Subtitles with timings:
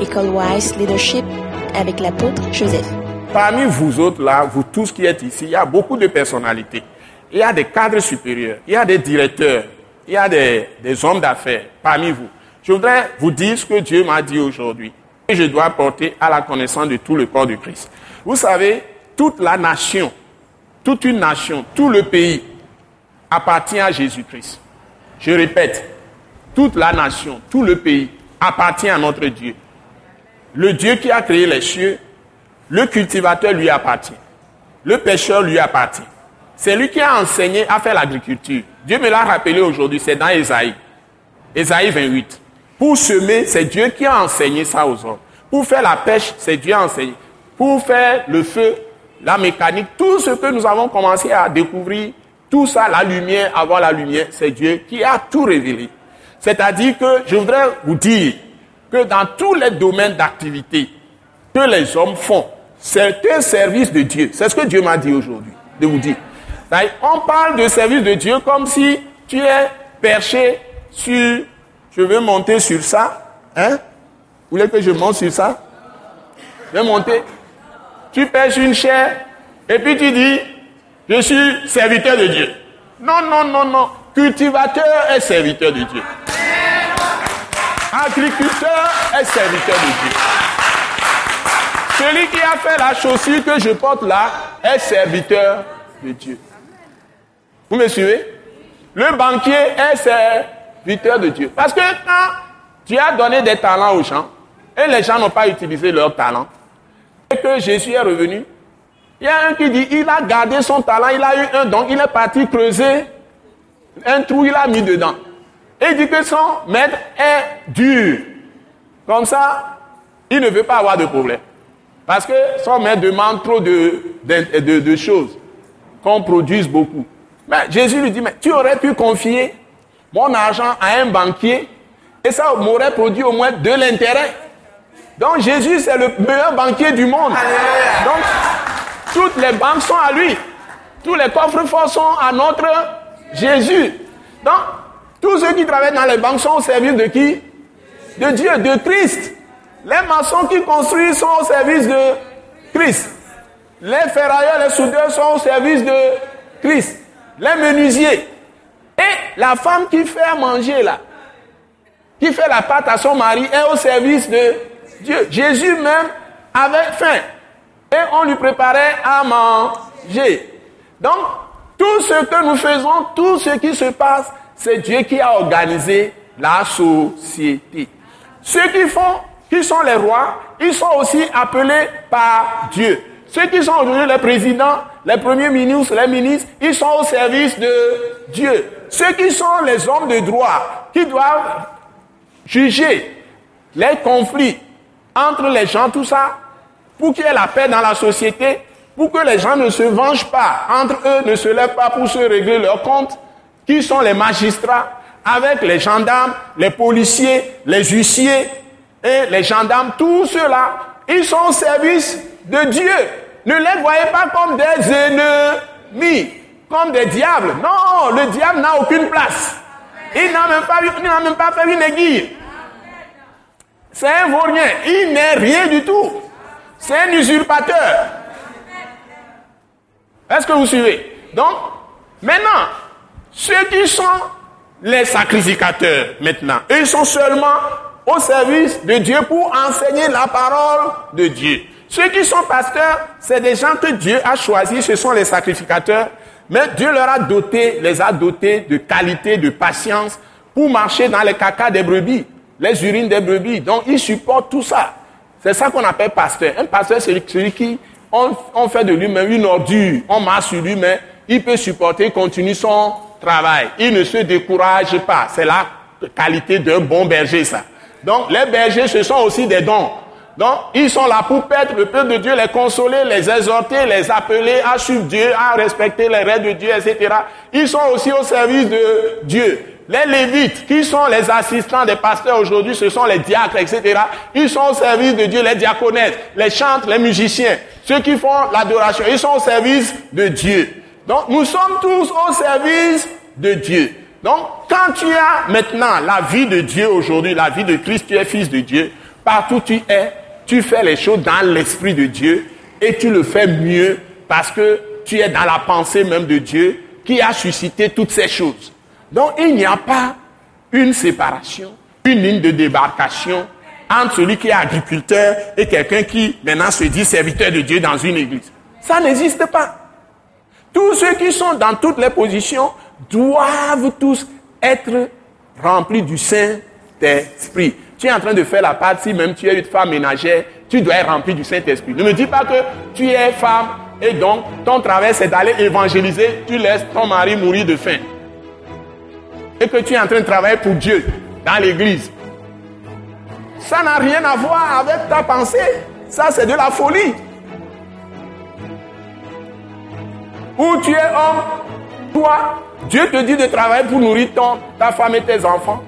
[0.00, 1.24] École Wise Leadership
[1.74, 2.86] avec l'apôtre Joseph.
[3.32, 6.82] Parmi vous autres là, vous tous qui êtes ici, il y a beaucoup de personnalités.
[7.32, 9.64] Il y a des cadres supérieurs, il y a des directeurs,
[10.06, 12.28] il y a des, des hommes d'affaires parmi vous.
[12.62, 14.92] Je voudrais vous dire ce que Dieu m'a dit aujourd'hui.
[15.28, 17.90] Et je dois porter à la connaissance de tout le corps de Christ.
[18.24, 18.82] Vous savez,
[19.16, 20.12] toute la nation,
[20.84, 22.42] toute une nation, tout le pays
[23.30, 24.60] appartient à Jésus-Christ.
[25.18, 25.88] Je répète,
[26.54, 28.10] toute la nation, tout le pays
[28.40, 29.54] appartient à notre Dieu.
[30.56, 31.98] Le Dieu qui a créé les cieux,
[32.70, 34.14] le cultivateur lui appartient.
[34.84, 36.02] Le pêcheur lui appartient.
[36.56, 38.62] C'est lui qui a enseigné à faire l'agriculture.
[38.86, 40.74] Dieu me l'a rappelé aujourd'hui, c'est dans Ésaïe.
[41.54, 42.40] Ésaïe 28.
[42.78, 45.18] Pour semer, c'est Dieu qui a enseigné ça aux hommes.
[45.50, 47.14] Pour faire la pêche, c'est Dieu qui a enseigné.
[47.58, 48.76] Pour faire le feu,
[49.22, 52.12] la mécanique, tout ce que nous avons commencé à découvrir,
[52.48, 55.90] tout ça, la lumière, avoir la lumière, c'est Dieu qui a tout révélé.
[56.40, 58.34] C'est-à-dire que je voudrais vous dire
[58.90, 60.88] que dans tous les domaines d'activité
[61.54, 62.46] que les hommes font,
[62.78, 64.30] c'est un service de Dieu.
[64.32, 66.16] C'est ce que Dieu m'a dit aujourd'hui, de vous dire.
[67.02, 69.70] On parle de service de Dieu comme si tu es
[70.00, 71.40] perché sur,
[71.90, 73.78] je veux monter sur ça, hein?
[74.50, 75.60] Vous voulez que je monte sur ça?
[76.72, 77.22] Je vais monter.
[78.12, 79.16] Tu pêches une chair
[79.68, 80.38] et puis tu dis,
[81.08, 82.54] je suis serviteur de Dieu.
[83.00, 83.88] Non, non, non, non.
[84.14, 86.02] Cultivateur est serviteur de Dieu.
[88.16, 90.16] Agriculteur est serviteur de Dieu.
[91.98, 94.30] Celui qui a fait la chaussure que je porte là
[94.62, 95.64] est serviteur
[96.02, 96.38] de Dieu.
[97.68, 98.26] Vous me suivez?
[98.94, 101.52] Le banquier est serviteur de Dieu.
[101.54, 102.32] Parce que quand
[102.86, 104.30] tu as donné des talents aux gens
[104.74, 106.46] et les gens n'ont pas utilisé leurs talents,
[107.30, 108.44] et que Jésus est revenu,
[109.20, 111.64] il y a un qui dit, il a gardé son talent, il a eu un
[111.66, 113.04] don, il est parti creuser
[114.06, 115.14] un trou, il a mis dedans.
[115.80, 116.36] Et il dit que son
[116.68, 118.18] maître est dur.
[119.06, 119.78] Comme ça,
[120.30, 121.40] il ne veut pas avoir de problème.
[122.06, 122.32] Parce que
[122.64, 125.36] son maître demande trop de, de, de, choses,
[126.02, 127.04] qu'on produise beaucoup.
[127.48, 129.54] Mais Jésus lui dit, mais tu aurais pu confier
[130.12, 131.68] mon argent à un banquier
[132.24, 134.34] et ça m'aurait produit au moins de l'intérêt.
[135.18, 137.32] Donc Jésus, c'est le meilleur banquier du monde.
[137.32, 138.22] Donc,
[139.12, 140.36] toutes les banques sont à lui.
[141.02, 142.66] Tous les coffres forts sont à notre
[143.32, 143.94] Jésus.
[144.44, 144.54] Donc,
[145.20, 147.40] tous ceux qui travaillent dans les banques sont au service de qui?
[148.18, 149.32] De Dieu, de Christ.
[149.84, 152.14] Les maçons qui construisent sont au service de
[152.74, 153.10] Christ.
[153.80, 155.92] Les ferrailleurs, les soudeurs sont au service de
[156.62, 156.98] Christ.
[157.38, 158.28] Les menuisiers.
[158.98, 160.98] Et la femme qui fait à manger là,
[162.18, 164.54] qui fait la pâte à son mari, est au service de
[165.02, 165.28] Dieu.
[165.30, 166.06] Jésus même
[166.54, 167.20] avait faim.
[167.92, 170.52] Et on lui préparait à manger.
[171.00, 171.14] Donc,
[171.78, 176.12] tout ce que nous faisons, tout ce qui se passe, c'est Dieu qui a organisé
[176.38, 177.88] la société.
[178.42, 183.02] Ceux qui font, qui sont les rois, ils sont aussi appelés par Dieu.
[183.28, 187.58] Ceux qui sont aujourd'hui les présidents, les premiers ministres, les ministres, ils sont au service
[187.58, 187.70] de
[188.28, 188.70] Dieu.
[188.88, 191.66] Ceux qui sont les hommes de droit, qui doivent
[192.46, 193.24] juger
[193.74, 194.56] les conflits
[195.14, 196.38] entre les gens, tout ça,
[196.98, 198.60] pour qu'il y ait la paix dans la société,
[198.96, 202.08] pour que les gens ne se vengent pas, entre eux ne se lèvent pas pour
[202.08, 203.18] se régler leurs comptes,
[203.66, 208.48] qui sont les magistrats, avec les gendarmes, les policiers, les huissiers
[209.02, 210.70] et les gendarmes, tous ceux-là,
[211.08, 212.92] ils sont au service de Dieu.
[213.44, 216.32] Ne les voyez pas comme des ennemis,
[216.68, 217.54] comme des diables.
[217.62, 219.56] Non, le diable n'a aucune place.
[220.14, 222.36] Il n'a même pas, il n'a même pas fait une aiguille.
[223.92, 224.64] C'est un vaurien.
[224.86, 226.22] Il n'est rien du tout.
[226.78, 228.06] C'est un usurpateur.
[230.28, 231.28] Est-ce que vous suivez?
[231.34, 231.56] Donc,
[232.22, 232.68] maintenant,
[233.36, 234.02] ceux qui sont
[234.82, 237.58] les sacrificateurs, maintenant, eux sont seulement
[238.06, 241.60] au service de Dieu pour enseigner la parole de Dieu.
[241.86, 246.08] Ceux qui sont pasteurs, c'est des gens que Dieu a choisis, ce sont les sacrificateurs,
[246.48, 250.18] mais Dieu leur a doté, les a dotés de qualité, de patience
[250.54, 252.24] pour marcher dans les cacas des brebis,
[252.58, 253.60] les urines des brebis.
[253.60, 254.94] Donc, ils supportent tout ça.
[255.42, 256.54] C'est ça qu'on appelle pasteur.
[256.56, 257.78] Un pasteur, c'est celui qui,
[258.10, 262.54] on, fait de lui-même une ordure, on marche sur lui, mais il peut supporter, continuer
[262.54, 262.94] son
[263.78, 265.28] Il ne se décourage pas.
[265.34, 265.66] C'est la
[266.14, 267.62] qualité d'un bon berger, ça.
[268.04, 269.90] Donc, les bergers, ce sont aussi des dons.
[270.36, 274.10] Donc, ils sont là pour perdre le peuple de Dieu, les consoler, les exhorter, les
[274.10, 277.14] appeler à suivre Dieu, à respecter les règles de Dieu, etc.
[277.52, 279.76] Ils sont aussi au service de Dieu.
[279.88, 284.00] Les Lévites, qui sont les assistants des pasteurs aujourd'hui, ce sont les diacres, etc.
[284.34, 288.50] Ils sont au service de Dieu, les diaconesses, les chantres, les musiciens, ceux qui font
[288.52, 290.82] l'adoration, ils sont au service de Dieu.
[291.06, 293.94] Donc nous sommes tous au service de Dieu.
[294.22, 294.38] Donc
[294.68, 298.24] quand tu as maintenant la vie de Dieu aujourd'hui, la vie de Christ, tu es
[298.24, 298.90] fils de Dieu,
[299.24, 300.12] partout où tu es,
[300.46, 302.46] tu fais les choses dans l'Esprit de Dieu
[302.80, 306.82] et tu le fais mieux parce que tu es dans la pensée même de Dieu
[307.04, 308.72] qui a suscité toutes ces choses.
[309.12, 310.16] Donc il n'y a pas
[310.72, 311.72] une séparation,
[312.04, 313.46] une ligne de débarcation
[313.88, 317.96] entre celui qui est agriculteur et quelqu'un qui maintenant se dit serviteur de Dieu dans
[317.96, 318.50] une église.
[318.80, 319.85] Ça n'existe pas.
[320.76, 322.70] Tous ceux qui sont dans toutes les positions
[323.08, 324.26] doivent tous
[324.62, 325.08] être
[325.62, 327.74] remplis du Saint-Esprit.
[327.96, 330.82] Tu es en train de faire la partie, même tu es une femme ménagère, tu
[330.82, 331.94] dois être rempli du Saint-Esprit.
[331.94, 332.62] Ne me dis pas que
[332.92, 333.68] tu es femme
[334.02, 337.96] et donc ton travail c'est d'aller évangéliser, tu laisses ton mari mourir de faim.
[339.58, 341.06] Et que tu es en train de travailler pour Dieu
[341.46, 342.10] dans l'église.
[343.60, 345.56] Ça n'a rien à voir avec ta pensée.
[346.10, 347.14] Ça c'est de la folie.
[350.58, 351.42] Où tu es homme,
[352.12, 355.82] toi, Dieu te dit de travailler pour nourrir ton, ta femme et tes enfants.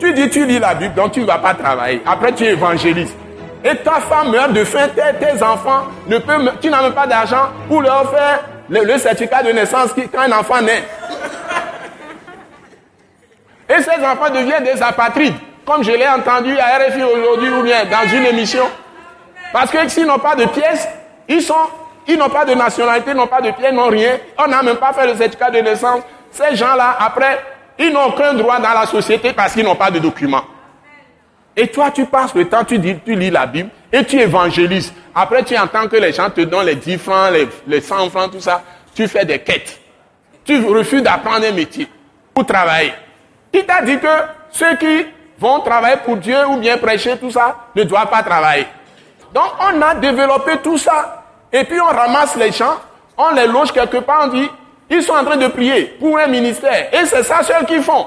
[0.00, 2.02] Tu dis, tu lis la Bible, donc tu ne vas pas travailler.
[2.06, 3.14] Après, tu évangélises.
[3.62, 7.50] Et ta femme meurt de faim, tes, enfants, ne peuvent, tu n'as même pas d'argent
[7.68, 8.40] pour leur faire
[8.70, 10.82] le, certificat de naissance qui, quand un enfant naît.
[13.68, 15.34] Et ces enfants deviennent des apatrides,
[15.66, 18.64] comme je l'ai entendu à RFI aujourd'hui ou bien dans une émission.
[19.52, 20.88] Parce que s'ils n'ont pas de pièces,
[21.28, 21.54] ils sont,
[22.10, 24.18] ils n'ont pas de nationalité, n'ont pas de pièces, n'ont rien.
[24.38, 26.02] On n'a même pas fait le certificat de naissance.
[26.30, 27.40] Ces gens-là, après,
[27.78, 30.44] ils n'ont aucun droit dans la société parce qu'ils n'ont pas de documents.
[31.56, 34.92] Et toi, tu passes le temps, tu, dis, tu lis la Bible et tu évangélises.
[35.14, 38.32] Après, tu entends que les gens te donnent les 10 francs, les, les 100 francs,
[38.32, 38.62] tout ça.
[38.94, 39.80] Tu fais des quêtes.
[40.44, 41.88] Tu refuses d'apprendre un métier
[42.34, 42.92] pour travailler.
[43.52, 44.08] Qui t'a dit que
[44.50, 45.06] ceux qui
[45.38, 48.66] vont travailler pour Dieu ou bien prêcher, tout ça, ne doivent pas travailler.
[49.32, 51.19] Donc, on a développé tout ça.
[51.52, 52.76] Et puis, on ramasse les gens,
[53.16, 54.48] on les loge quelque part, on dit,
[54.88, 56.88] ils sont en train de prier pour un ministère.
[56.92, 58.06] Et c'est ça seul qu'ils font.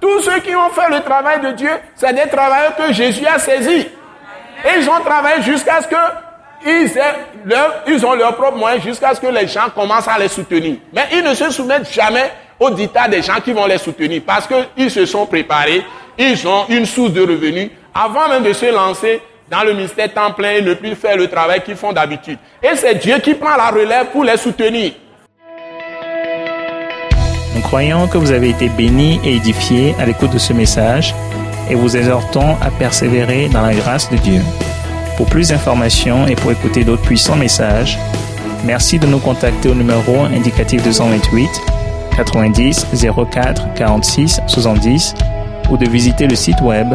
[0.00, 3.38] Tous ceux qui ont fait le travail de Dieu, c'est des travailleurs que Jésus a
[3.38, 3.86] saisis.
[4.64, 5.96] Et ils ont travaillé jusqu'à ce que
[6.66, 7.14] ils, aient
[7.44, 10.76] leur, ils ont leurs propres moyens jusqu'à ce que les gens commencent à les soutenir.
[10.92, 14.46] Mais ils ne se soumettent jamais au dictat des gens qui vont les soutenir parce
[14.46, 15.84] qu'ils se sont préparés,
[16.18, 20.32] ils ont une source de revenus avant même de se lancer dans le ministère temps
[20.32, 22.38] plein et ne plus faire le travail qu'ils font d'habitude.
[22.62, 24.92] Et c'est Dieu qui prend la relève pour les soutenir.
[27.54, 31.14] Nous croyons que vous avez été bénis et édifiés à l'écoute de ce message
[31.68, 34.40] et vous exhortons à persévérer dans la grâce de Dieu.
[35.16, 37.98] Pour plus d'informations et pour écouter d'autres puissants messages,
[38.64, 41.48] merci de nous contacter au numéro indicatif 228
[42.16, 42.86] 90
[43.30, 45.14] 04 46 70
[45.70, 46.94] ou de visiter le site web